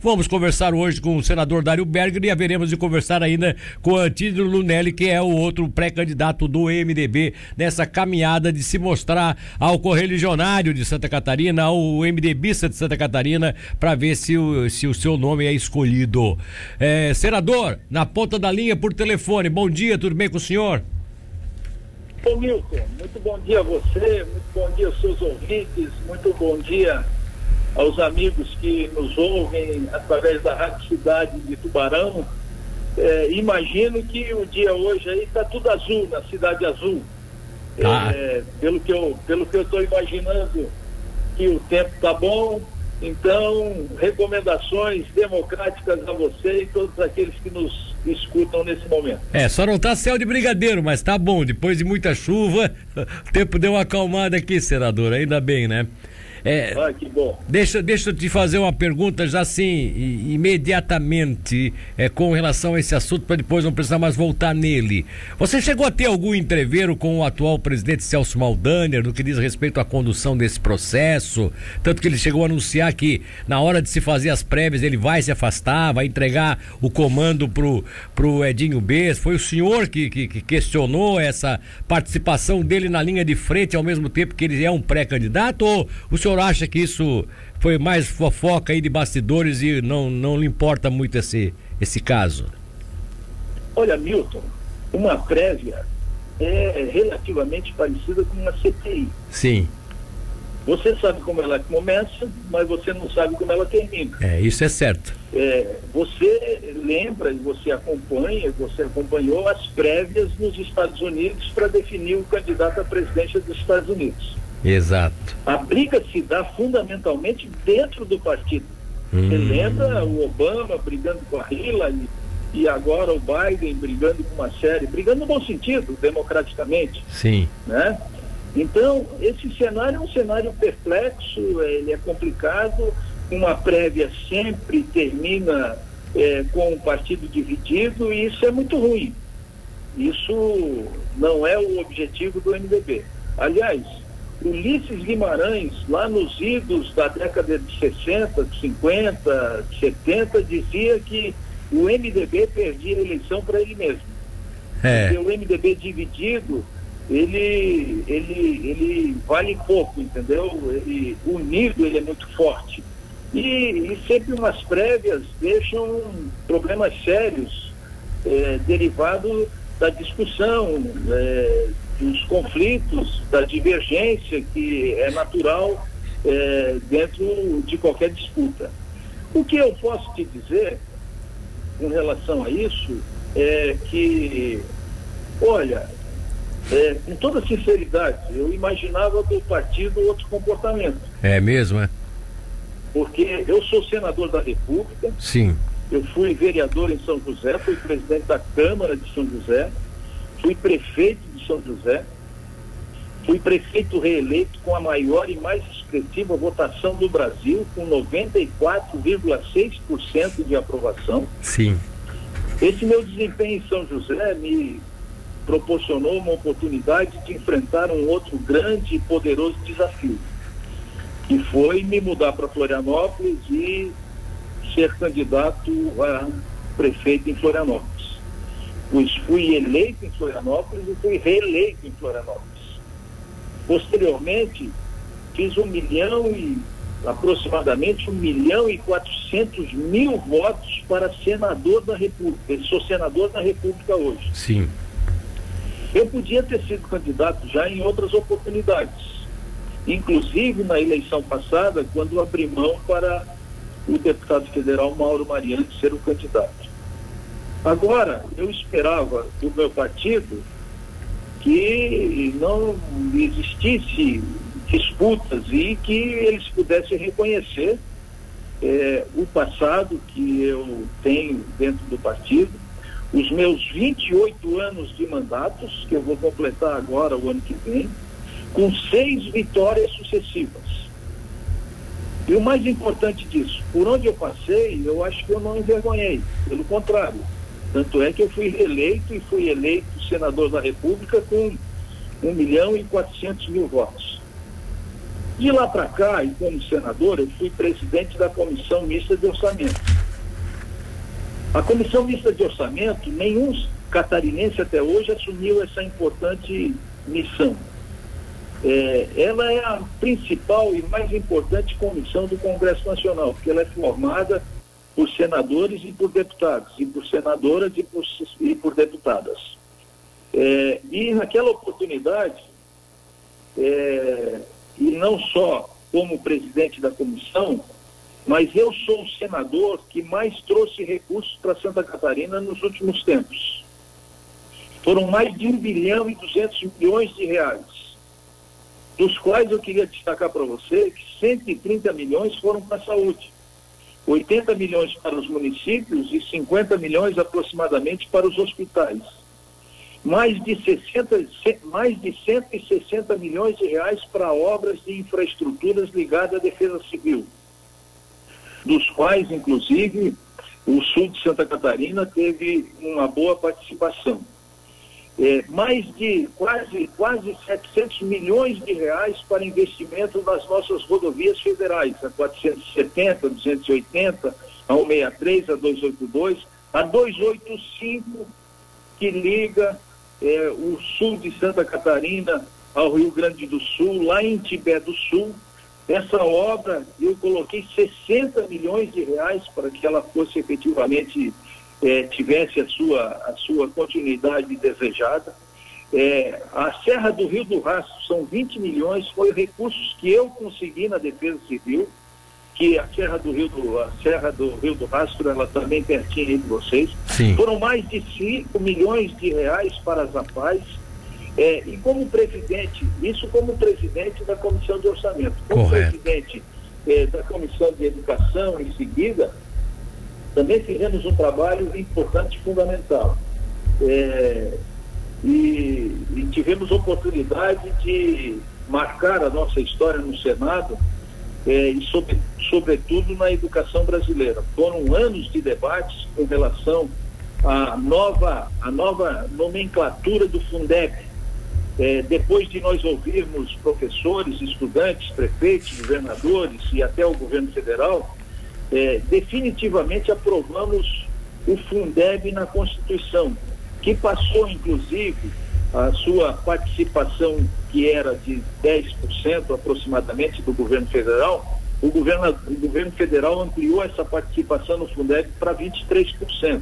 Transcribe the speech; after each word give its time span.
Vamos 0.00 0.28
conversar 0.28 0.74
hoje 0.74 1.00
com 1.00 1.16
o 1.16 1.24
senador 1.24 1.60
Dário 1.60 1.84
Berger 1.84 2.24
e 2.24 2.30
haveremos 2.30 2.70
de 2.70 2.76
conversar 2.76 3.20
ainda 3.20 3.56
com 3.82 3.96
Antídio 3.96 4.44
Lunelli, 4.44 4.92
que 4.92 5.08
é 5.08 5.20
o 5.20 5.26
outro 5.26 5.68
pré-candidato 5.68 6.46
do 6.46 6.66
MDB 6.66 7.34
nessa 7.56 7.84
caminhada 7.84 8.52
de 8.52 8.62
se 8.62 8.78
mostrar 8.78 9.36
ao 9.58 9.76
correligionário 9.76 10.72
de 10.72 10.84
Santa 10.84 11.08
Catarina, 11.08 11.64
ao 11.64 11.76
MDBista 12.02 12.68
de 12.68 12.76
Santa 12.76 12.96
Catarina, 12.96 13.56
para 13.80 13.96
ver 13.96 14.14
se 14.14 14.38
o, 14.38 14.70
se 14.70 14.86
o 14.86 14.94
seu 14.94 15.18
nome 15.18 15.44
é 15.44 15.52
escolhido. 15.52 16.38
É, 16.78 17.12
senador, 17.12 17.80
na 17.90 18.06
ponta 18.06 18.38
da 18.38 18.52
linha 18.52 18.76
por 18.76 18.94
telefone, 18.94 19.48
bom 19.48 19.68
dia, 19.68 19.98
tudo 19.98 20.14
bem 20.14 20.30
com 20.30 20.36
o 20.36 20.40
senhor? 20.40 20.80
Ô 22.24 22.36
Milton, 22.36 22.86
muito 23.00 23.20
bom 23.20 23.36
dia 23.40 23.58
a 23.58 23.62
você, 23.64 24.24
muito 24.30 24.54
bom 24.54 24.70
dia 24.76 24.86
aos 24.86 25.00
seus 25.00 25.20
ouvintes, 25.20 25.88
muito 26.06 26.32
bom 26.38 26.56
dia 26.60 27.04
aos 27.74 27.98
amigos 27.98 28.56
que 28.60 28.90
nos 28.94 29.16
ouvem 29.16 29.88
através 29.92 30.42
da 30.42 30.54
Rádio 30.54 30.88
Cidade 30.88 31.38
de 31.40 31.56
Tubarão. 31.56 32.26
É, 32.96 33.30
imagino 33.30 34.02
que 34.02 34.34
o 34.34 34.44
dia 34.46 34.74
hoje 34.74 35.08
aí 35.08 35.22
está 35.22 35.44
tudo 35.44 35.70
azul 35.70 36.08
na 36.10 36.22
Cidade 36.22 36.64
Azul. 36.66 37.02
Ah. 37.84 38.10
É, 38.12 38.42
pelo 38.60 38.80
que 38.80 38.92
eu 38.92 39.16
pelo 39.26 39.46
que 39.46 39.56
eu 39.56 39.62
estou 39.62 39.82
imaginando 39.82 40.68
que 41.36 41.46
o 41.46 41.60
tempo 41.60 41.90
está 41.94 42.12
bom, 42.12 42.60
então 43.00 43.86
recomendações 44.00 45.06
democráticas 45.14 46.00
a 46.08 46.12
você 46.12 46.62
e 46.62 46.66
todos 46.66 46.98
aqueles 46.98 47.34
que 47.36 47.50
nos 47.50 47.94
escutam 48.04 48.64
nesse 48.64 48.88
momento. 48.88 49.20
É, 49.32 49.48
só 49.48 49.64
não 49.64 49.78
tá 49.78 49.94
céu 49.94 50.18
de 50.18 50.24
brigadeiro, 50.24 50.82
mas 50.82 51.02
tá 51.02 51.16
bom. 51.16 51.44
Depois 51.44 51.78
de 51.78 51.84
muita 51.84 52.14
chuva, 52.14 52.72
o 52.96 53.32
tempo 53.32 53.58
deu 53.58 53.72
uma 53.72 53.82
acalmada 53.82 54.36
aqui, 54.36 54.60
senador. 54.60 55.12
Ainda 55.12 55.40
bem, 55.40 55.68
né? 55.68 55.86
É, 56.48 56.72
ah, 56.78 56.90
que 56.94 57.06
bom. 57.06 57.38
Deixa, 57.46 57.82
deixa 57.82 58.08
eu 58.08 58.14
te 58.14 58.26
fazer 58.30 58.56
uma 58.56 58.72
pergunta 58.72 59.26
já 59.26 59.40
assim, 59.40 59.92
imediatamente, 60.28 61.74
é, 61.94 62.08
com 62.08 62.32
relação 62.32 62.74
a 62.74 62.80
esse 62.80 62.94
assunto, 62.94 63.26
para 63.26 63.36
depois 63.36 63.66
não 63.66 63.72
precisar 63.72 63.98
mais 63.98 64.16
voltar 64.16 64.54
nele. 64.54 65.04
Você 65.38 65.60
chegou 65.60 65.84
a 65.84 65.90
ter 65.90 66.06
algum 66.06 66.34
entreveiro 66.34 66.96
com 66.96 67.18
o 67.18 67.24
atual 67.24 67.58
presidente 67.58 68.02
Celso 68.02 68.38
Maldaner 68.38 69.04
no 69.04 69.12
que 69.12 69.22
diz 69.22 69.36
respeito 69.36 69.78
à 69.78 69.84
condução 69.84 70.34
desse 70.34 70.58
processo? 70.58 71.52
Tanto 71.82 72.00
que 72.00 72.08
ele 72.08 72.16
chegou 72.16 72.42
a 72.42 72.46
anunciar 72.46 72.94
que 72.94 73.20
na 73.46 73.60
hora 73.60 73.82
de 73.82 73.90
se 73.90 74.00
fazer 74.00 74.30
as 74.30 74.42
prévias 74.42 74.82
ele 74.82 74.96
vai 74.96 75.20
se 75.20 75.30
afastar, 75.30 75.92
vai 75.92 76.06
entregar 76.06 76.58
o 76.80 76.88
comando 76.88 77.46
pro, 77.46 77.84
pro 78.14 78.42
Edinho 78.42 78.80
B. 78.80 79.14
Foi 79.14 79.34
o 79.34 79.38
senhor 79.38 79.86
que, 79.86 80.08
que, 80.08 80.26
que 80.26 80.40
questionou 80.40 81.20
essa 81.20 81.60
participação 81.86 82.62
dele 82.62 82.88
na 82.88 83.02
linha 83.02 83.22
de 83.22 83.34
frente 83.34 83.76
ao 83.76 83.82
mesmo 83.82 84.08
tempo 84.08 84.34
que 84.34 84.46
ele 84.46 84.64
é 84.64 84.70
um 84.70 84.80
pré-candidato? 84.80 85.66
Ou 85.66 85.86
o 86.10 86.16
senhor 86.16 86.37
senhor 86.38 86.40
acha 86.40 86.66
que 86.66 86.78
isso 86.78 87.24
foi 87.58 87.78
mais 87.78 88.06
fofoca 88.06 88.72
aí 88.72 88.80
de 88.80 88.88
bastidores 88.88 89.60
e 89.62 89.82
não, 89.82 90.08
não 90.08 90.36
lhe 90.36 90.46
importa 90.46 90.88
muito 90.88 91.18
esse, 91.18 91.52
esse 91.80 92.00
caso? 92.00 92.46
Olha, 93.74 93.96
Milton, 93.96 94.42
uma 94.92 95.16
prévia 95.18 95.84
é 96.40 96.88
relativamente 96.92 97.72
parecida 97.72 98.24
com 98.24 98.40
uma 98.40 98.52
CPI. 98.52 99.08
Sim. 99.30 99.68
Você 100.66 100.94
sabe 100.96 101.20
como 101.22 101.40
ela 101.40 101.58
começa, 101.58 102.28
mas 102.50 102.68
você 102.68 102.92
não 102.92 103.08
sabe 103.10 103.34
como 103.34 103.50
ela 103.50 103.64
termina. 103.64 104.16
É, 104.20 104.40
isso 104.40 104.62
é 104.62 104.68
certo. 104.68 105.14
É, 105.32 105.76
você 105.94 106.74
lembra 106.84 107.32
e 107.32 107.36
você 107.36 107.70
acompanha, 107.70 108.52
você 108.58 108.82
acompanhou 108.82 109.48
as 109.48 109.66
prévias 109.68 110.30
nos 110.38 110.58
Estados 110.58 111.00
Unidos 111.00 111.50
para 111.54 111.68
definir 111.68 112.16
o 112.16 112.24
candidato 112.24 112.80
à 112.80 112.84
presidência 112.84 113.40
dos 113.40 113.56
Estados 113.56 113.88
Unidos. 113.88 114.36
Exato. 114.64 115.36
A 115.46 115.56
briga 115.56 116.02
se 116.12 116.20
dá 116.22 116.44
fundamentalmente 116.44 117.48
dentro 117.64 118.04
do 118.04 118.18
partido. 118.18 118.66
Hum. 119.12 119.28
Você 119.28 119.36
lembra 119.36 120.04
o 120.04 120.24
Obama 120.24 120.76
brigando 120.76 121.20
com 121.30 121.40
a 121.40 121.46
Hillary 121.50 122.08
e 122.52 122.68
agora 122.68 123.12
o 123.12 123.20
Biden 123.20 123.74
brigando 123.74 124.24
com 124.24 124.34
uma 124.34 124.50
série, 124.52 124.86
brigando 124.86 125.20
no 125.20 125.26
bom 125.26 125.40
sentido, 125.42 125.96
democraticamente. 126.00 127.04
Sim. 127.10 127.48
Né? 127.66 127.98
Então, 128.56 129.06
esse 129.20 129.50
cenário 129.56 129.96
é 129.96 130.00
um 130.00 130.08
cenário 130.08 130.52
perplexo, 130.52 131.40
ele 131.62 131.92
é 131.92 131.96
complicado, 131.98 132.92
uma 133.30 133.54
prévia 133.54 134.10
sempre 134.28 134.82
termina 134.82 135.76
é, 136.14 136.44
com 136.52 136.72
o 136.72 136.80
partido 136.80 137.28
dividido 137.28 138.12
e 138.12 138.26
isso 138.26 138.44
é 138.46 138.50
muito 138.50 138.78
ruim. 138.78 139.14
Isso 139.96 140.84
não 141.16 141.46
é 141.46 141.58
o 141.58 141.80
objetivo 141.80 142.40
do 142.40 142.52
MDB. 142.52 143.04
Aliás, 143.36 143.82
Ulisses 144.42 145.02
Guimarães, 145.02 145.72
lá 145.88 146.08
nos 146.08 146.40
idos 146.40 146.92
da 146.94 147.08
década 147.08 147.58
de 147.58 147.78
60, 147.78 148.44
de 148.44 148.60
50, 148.60 149.64
de 149.68 149.80
70, 149.80 150.42
dizia 150.44 150.98
que 151.00 151.34
o 151.72 151.84
MDB 151.84 152.46
perdia 152.54 152.96
a 152.96 153.00
eleição 153.00 153.42
para 153.42 153.60
ele 153.60 153.74
mesmo. 153.74 154.00
É. 154.82 155.08
Porque 155.08 155.18
o 155.18 155.38
MDB 155.38 155.74
dividido, 155.74 156.64
ele, 157.10 158.04
ele, 158.06 158.70
ele 158.70 159.16
vale 159.26 159.58
pouco, 159.66 160.00
entendeu? 160.00 160.60
Ele, 160.66 161.16
unido 161.26 161.84
ele 161.84 161.98
é 161.98 162.02
muito 162.02 162.28
forte. 162.36 162.82
E, 163.34 163.40
e 163.40 163.98
sempre 164.06 164.34
umas 164.34 164.62
prévias 164.62 165.22
deixam 165.40 166.00
problemas 166.46 166.92
sérios 167.04 167.72
é, 168.24 168.58
derivados 168.66 169.48
da 169.80 169.90
discussão, 169.90 170.80
dos 170.80 171.74
conflitos, 172.42 173.22
da 173.30 173.42
divergência 173.42 174.42
que 174.52 174.94
é 174.94 175.10
natural 175.10 175.86
é, 176.24 176.76
dentro 176.88 177.62
de 177.66 177.76
qualquer 177.76 178.10
disputa. 178.10 178.70
O 179.34 179.44
que 179.44 179.56
eu 179.56 179.72
posso 179.74 180.12
te 180.14 180.24
dizer 180.24 180.78
com 181.78 181.88
relação 181.88 182.44
a 182.44 182.50
isso 182.50 183.00
é 183.36 183.76
que, 183.88 184.62
olha, 185.42 185.88
é, 186.70 186.96
com 187.04 187.14
toda 187.16 187.46
sinceridade, 187.46 188.18
eu 188.30 188.52
imaginava 188.52 189.22
do 189.22 189.40
partido 189.42 190.00
outro 190.06 190.26
comportamento. 190.28 191.00
É 191.22 191.40
mesmo, 191.40 191.80
é? 191.80 191.88
Porque 192.92 193.44
eu 193.46 193.62
sou 193.64 193.84
senador 193.84 194.30
da 194.30 194.40
República. 194.40 195.12
Sim. 195.18 195.56
Eu 195.90 196.02
fui 196.04 196.34
vereador 196.34 196.90
em 196.90 196.98
São 197.00 197.20
José, 197.20 197.58
fui 197.58 197.76
presidente 197.76 198.24
da 198.26 198.38
Câmara 198.38 198.96
de 198.96 199.12
São 199.14 199.26
José, 199.28 199.70
fui 200.40 200.54
prefeito 200.54 201.28
são 201.48 201.60
José. 201.62 202.04
Fui 203.28 203.38
prefeito 203.38 204.00
reeleito 204.00 204.58
com 204.60 204.74
a 204.74 204.80
maior 204.80 205.28
e 205.28 205.36
mais 205.36 205.62
expressiva 205.70 206.34
votação 206.34 206.94
do 206.94 207.10
Brasil, 207.10 207.66
com 207.74 207.86
94,6% 207.86 210.46
de 210.46 210.56
aprovação. 210.56 211.28
Sim. 211.42 211.78
Esse 212.62 212.86
meu 212.86 213.04
desempenho 213.04 213.58
em 213.58 213.62
São 213.68 213.86
José 213.86 214.32
me 214.32 214.80
proporcionou 215.44 216.16
uma 216.16 216.32
oportunidade 216.32 217.22
de 217.26 217.34
enfrentar 217.34 217.90
um 217.90 218.08
outro 218.08 218.38
grande 218.38 218.94
e 218.94 218.98
poderoso 218.98 219.58
desafio, 219.58 220.18
que 221.26 221.38
foi 221.38 221.82
me 221.82 222.00
mudar 222.00 222.32
para 222.32 222.48
Florianópolis 222.48 223.36
e 223.50 223.92
ser 224.74 224.94
candidato 224.94 225.70
a 226.02 226.26
prefeito 226.78 227.28
em 227.28 227.34
Florianópolis 227.34 227.98
pois 228.90 229.14
fui 229.26 229.54
eleito 229.54 230.04
em 230.04 230.10
Florianópolis 230.10 230.88
e 230.88 230.94
fui 230.96 231.18
reeleito 231.18 231.86
em 231.86 231.92
Florianópolis. 231.92 232.47
Posteriormente, 233.68 234.70
fiz 235.34 235.56
um 235.58 235.66
milhão 235.66 236.26
e 236.26 236.56
aproximadamente 237.06 238.08
um 238.10 238.14
milhão 238.14 238.68
e 238.68 238.78
quatrocentos 238.78 239.72
mil 239.74 240.16
votos 240.18 240.82
para 240.88 241.12
senador 241.22 241.82
da 241.84 241.94
República. 241.94 242.54
Eu 242.54 242.64
sou 242.64 242.80
senador 242.80 243.28
da 243.28 243.42
República 243.42 243.94
hoje. 243.94 244.30
Sim. 244.32 244.68
Eu 245.94 246.06
podia 246.06 246.42
ter 246.42 246.62
sido 246.62 246.88
candidato 246.88 247.46
já 247.46 247.68
em 247.68 247.82
outras 247.82 248.14
oportunidades, 248.14 249.26
inclusive 249.86 250.64
na 250.64 250.80
eleição 250.80 251.22
passada, 251.22 251.84
quando 251.92 252.20
abri 252.20 252.46
mão 252.46 252.80
para 252.86 253.22
o 253.86 253.98
deputado 253.98 254.46
federal 254.46 254.94
Mauro 254.94 255.26
Mariano 255.26 255.66
ser 255.78 255.92
o 255.92 255.98
candidato. 255.98 256.68
Agora, 257.64 258.24
eu 258.36 258.50
esperava 258.50 259.26
do 259.40 259.50
meu 259.50 259.68
partido 259.68 260.42
que 261.40 262.34
não 262.40 262.76
existisse 263.14 264.22
disputas 264.66 265.44
e 265.50 265.76
que 265.82 265.92
eles 265.92 266.46
pudessem 266.48 266.98
reconhecer 266.98 267.78
é, 268.62 269.06
o 269.14 269.24
passado 269.26 270.00
que 270.08 270.42
eu 270.42 270.84
tenho 271.02 271.44
dentro 271.58 271.84
do 271.86 271.98
partido, 271.98 272.50
os 273.12 273.30
meus 273.30 273.66
28 273.70 274.60
anos 274.60 274.94
de 274.96 275.06
mandatos, 275.06 275.86
que 275.88 275.94
eu 275.94 276.02
vou 276.02 276.16
completar 276.16 276.76
agora 276.76 277.16
o 277.16 277.30
ano 277.30 277.40
que 277.40 277.54
vem, 277.64 277.88
com 278.52 278.72
seis 278.90 279.24
vitórias 279.26 279.90
sucessivas. 279.92 280.78
E 282.26 282.34
o 282.34 282.40
mais 282.40 282.66
importante 282.66 283.24
disso, 283.24 283.62
por 283.72 283.88
onde 283.88 284.06
eu 284.06 284.12
passei, 284.12 284.82
eu 284.84 285.02
acho 285.02 285.24
que 285.24 285.32
eu 285.32 285.40
não 285.40 285.56
envergonhei, 285.56 286.20
pelo 286.46 286.64
contrário 286.64 287.20
tanto 287.72 288.02
é 288.02 288.12
que 288.12 288.22
eu 288.22 288.30
fui 288.30 288.48
reeleito 288.48 289.14
e 289.14 289.20
fui 289.20 289.50
eleito 289.50 289.86
senador 290.08 290.50
da 290.50 290.60
República 290.60 291.20
com 291.22 291.56
1 292.22 292.34
milhão 292.34 292.76
e 292.76 292.84
400 292.84 293.48
mil 293.48 293.68
votos. 293.68 294.20
De 295.38 295.52
lá 295.52 295.68
para 295.68 295.86
cá, 295.86 296.24
e 296.24 296.30
como 296.30 296.60
senador, 296.62 297.20
eu 297.20 297.28
fui 297.38 297.48
presidente 297.50 298.18
da 298.18 298.28
Comissão 298.28 298.82
Mista 298.82 299.16
de 299.16 299.26
Orçamento. 299.26 299.80
A 301.54 301.62
Comissão 301.62 302.04
Mista 302.04 302.32
de 302.32 302.42
Orçamento, 302.42 303.08
nenhum 303.10 303.52
catarinense 303.90 304.60
até 304.60 304.82
hoje 304.82 305.12
assumiu 305.12 305.62
essa 305.62 305.82
importante 305.82 306.74
missão. 307.06 307.56
É, 308.64 309.08
ela 309.16 309.52
é 309.52 309.64
a 309.64 309.80
principal 310.00 310.74
e 310.74 310.82
mais 310.82 311.12
importante 311.12 311.76
comissão 311.76 312.26
do 312.26 312.36
Congresso 312.38 312.86
Nacional, 312.86 313.32
porque 313.32 313.50
ela 313.50 313.62
é 313.62 313.66
formada 313.66 314.42
por 314.96 315.08
senadores 315.10 315.80
e 315.84 315.92
por 315.92 316.10
deputados, 316.10 316.72
e 316.78 316.84
por 316.84 317.06
senadoras 317.06 317.72
e 317.76 317.84
por, 317.84 318.02
e 318.40 318.54
por 318.56 318.74
deputadas. 318.74 319.57
É, 320.32 320.80
e 320.90 321.14
naquela 321.14 321.50
oportunidade, 321.50 322.42
é, 323.56 324.40
e 324.78 324.90
não 324.92 325.18
só 325.18 325.74
como 325.90 326.18
presidente 326.18 326.80
da 326.80 326.90
comissão, 326.90 327.64
mas 328.26 328.54
eu 328.54 328.72
sou 328.84 329.02
o 329.02 329.08
senador 329.08 329.80
que 329.88 330.02
mais 330.02 330.40
trouxe 330.42 330.84
recursos 330.84 331.38
para 331.40 331.56
Santa 331.56 331.82
Catarina 331.82 332.40
nos 332.40 332.62
últimos 332.62 333.02
tempos. 333.02 333.64
Foram 334.82 335.06
mais 335.06 335.34
de 335.36 335.46
1 335.46 335.56
bilhão 335.56 336.10
e 336.10 336.14
200 336.14 336.68
milhões 336.78 337.14
de 337.16 337.24
reais, 337.24 337.96
dos 338.98 339.16
quais 339.18 339.50
eu 339.50 339.58
queria 339.58 339.86
destacar 339.86 340.28
para 340.30 340.44
você 340.44 340.90
que 340.90 341.18
130 341.18 341.92
milhões 341.92 342.36
foram 342.38 342.60
para 342.60 342.76
a 342.76 342.84
saúde, 342.84 343.32
80 344.06 344.54
milhões 344.54 344.94
para 344.94 345.14
os 345.14 345.28
municípios 345.28 346.12
e 346.12 346.20
50 346.20 346.76
milhões 346.76 347.18
aproximadamente 347.18 348.08
para 348.08 348.26
os 348.26 348.38
hospitais. 348.38 349.02
Mais 350.08 350.42
de, 350.42 350.56
60, 350.64 351.28
mais 351.64 352.00
de 352.00 352.16
160 352.24 353.14
milhões 353.18 353.58
de 353.58 353.66
reais 353.66 354.02
para 354.06 354.32
obras 354.32 354.82
de 354.86 355.00
infraestruturas 355.00 355.90
ligadas 355.90 356.40
à 356.40 356.42
defesa 356.42 356.80
civil 356.88 357.26
dos 358.64 358.88
quais, 358.90 359.30
inclusive, 359.30 360.16
o 360.66 360.82
sul 360.82 361.08
de 361.08 361.22
Santa 361.22 361.44
Catarina 361.44 362.06
teve 362.06 362.72
uma 362.80 363.06
boa 363.06 363.36
participação. 363.36 364.22
É, 365.18 365.44
mais 365.46 365.84
de 365.96 366.26
quase, 366.36 366.88
quase 366.96 367.36
700 367.44 368.00
milhões 368.00 368.64
de 368.64 368.72
reais 368.72 369.18
para 369.28 369.44
investimento 369.44 370.22
nas 370.22 370.48
nossas 370.48 370.84
rodovias 370.84 371.38
federais, 371.40 371.94
a 372.02 372.08
470, 372.08 373.28
280, 373.28 374.28
a 374.68 374.74
163, 374.74 375.50
a 375.50 375.54
282, 375.56 376.46
a 376.72 376.82
285, 376.82 378.26
que 378.98 379.10
liga 379.10 379.78
é, 380.20 380.50
o 380.50 380.78
sul 380.98 381.16
de 381.16 381.30
Santa 381.38 381.64
Catarina 381.64 382.44
ao 382.74 382.92
Rio 382.92 383.10
Grande 383.10 383.46
do 383.46 383.60
Sul, 383.60 384.02
lá 384.02 384.22
em 384.22 384.36
Tibé 384.38 384.78
do 384.78 384.92
Sul, 384.94 385.34
essa 385.88 386.22
obra, 386.22 386.86
eu 387.00 387.16
coloquei 387.16 387.66
60 387.74 388.42
milhões 388.42 388.92
de 388.92 389.04
reais 389.04 389.42
para 389.54 389.70
que 389.70 389.86
ela 389.86 390.02
fosse 390.02 390.38
efetivamente, 390.38 391.32
eh, 391.82 392.02
tivesse 392.02 392.60
a 392.60 392.68
sua, 392.68 393.06
a 393.26 393.34
sua 393.38 393.68
continuidade 393.68 394.54
desejada. 394.54 395.34
Eh, 395.90 396.42
a 396.52 396.72
Serra 396.84 397.10
do 397.10 397.26
Rio 397.26 397.42
do 397.44 397.60
Rastro 397.60 398.02
são 398.06 398.24
20 398.24 398.60
milhões, 398.60 399.08
foi 399.10 399.32
recursos 399.32 399.96
que 399.98 400.10
eu 400.10 400.28
consegui 400.28 400.88
na 400.88 400.98
Defesa 400.98 401.38
Civil, 401.48 401.88
que 402.58 402.76
a 402.76 402.86
Serra 402.88 403.18
do 403.18 403.30
Rio 403.30 403.48
do, 403.48 403.78
a 403.78 403.88
Serra 404.02 404.32
do, 404.32 404.56
Rio 404.56 404.74
do 404.74 404.84
Rastro, 404.86 405.30
ela 405.30 405.46
também 405.46 405.80
pertinho 405.82 406.28
aí 406.28 406.38
de 406.38 406.48
vocês. 406.48 406.90
Sim. 407.06 407.36
Foram 407.36 407.56
mais 407.58 407.88
de 407.88 408.02
5 408.18 408.58
milhões 408.58 409.16
de 409.16 409.32
reais 409.32 409.72
para 409.84 410.02
as 410.02 410.14
APAES, 410.16 410.64
é, 411.36 411.62
e 411.64 411.76
como 411.76 412.04
presidente, 412.06 412.84
isso 413.00 413.28
como 413.28 413.56
presidente 413.56 414.24
da 414.24 414.34
Comissão 414.34 414.80
de 414.80 414.88
Orçamento, 414.88 415.36
como 415.48 415.64
Correto. 415.64 415.98
presidente 415.98 416.42
é, 416.84 417.06
da 417.06 417.22
Comissão 417.22 417.72
de 417.72 417.84
Educação 417.84 418.60
em 418.60 418.72
seguida, 418.72 419.30
também 420.34 420.60
fizemos 420.60 421.04
um 421.04 421.14
trabalho 421.14 421.70
importante 421.76 422.36
e 422.36 422.40
fundamental. 422.40 423.16
É, 423.80 424.58
e, 425.22 425.96
e, 426.16 426.28
tivemos 426.32 426.72
oportunidade 426.72 427.70
de 427.84 428.38
marcar 428.68 429.22
a 429.22 429.30
nossa 429.30 429.60
história 429.60 430.00
no 430.00 430.16
Senado 430.18 430.76
é, 431.46 431.70
e, 431.70 431.82
sobre, 431.84 432.18
sobretudo, 432.48 433.14
na 433.14 433.30
educação 433.30 433.84
brasileira. 433.84 434.42
Foram 434.54 434.94
anos 434.94 435.30
de 435.30 435.40
debates 435.40 436.06
com 436.16 436.24
relação 436.24 436.88
à 437.44 437.76
nova, 437.76 438.50
à 438.60 438.70
nova 438.70 439.28
nomenclatura 439.32 440.26
do 440.26 440.40
Fundeb, 440.40 440.92
é, 441.78 442.02
depois 442.02 442.48
de 442.48 442.60
nós 442.60 442.82
ouvirmos 442.84 443.54
professores, 443.62 444.40
estudantes, 444.40 445.10
prefeitos, 445.10 445.78
governadores 445.80 446.60
e 446.72 446.82
até 446.82 447.06
o 447.06 447.14
governo 447.14 447.52
federal, 447.52 448.16
é, 448.72 449.00
definitivamente 449.08 450.10
aprovamos 450.10 451.06
o 451.46 451.56
Fundeb 451.56 452.32
na 452.32 452.46
Constituição, 452.46 453.36
que 453.80 453.94
passou, 453.94 454.48
inclusive, 454.48 455.30
a 455.72 455.92
sua 455.92 456.32
participação, 456.32 457.38
que 457.70 457.88
era 457.88 458.14
de 458.14 458.42
10% 458.62 459.54
aproximadamente 459.54 460.42
do 460.42 460.52
governo 460.52 460.86
federal, 460.88 461.57
o 461.80 461.90
governo, 461.90 462.36
o 462.46 462.54
governo 462.54 462.90
federal 462.92 463.40
ampliou 463.40 463.82
essa 463.82 464.04
participação 464.04 464.78
no 464.78 464.88
Fundeb 464.88 465.28
para 465.38 465.54
23%, 465.54 466.60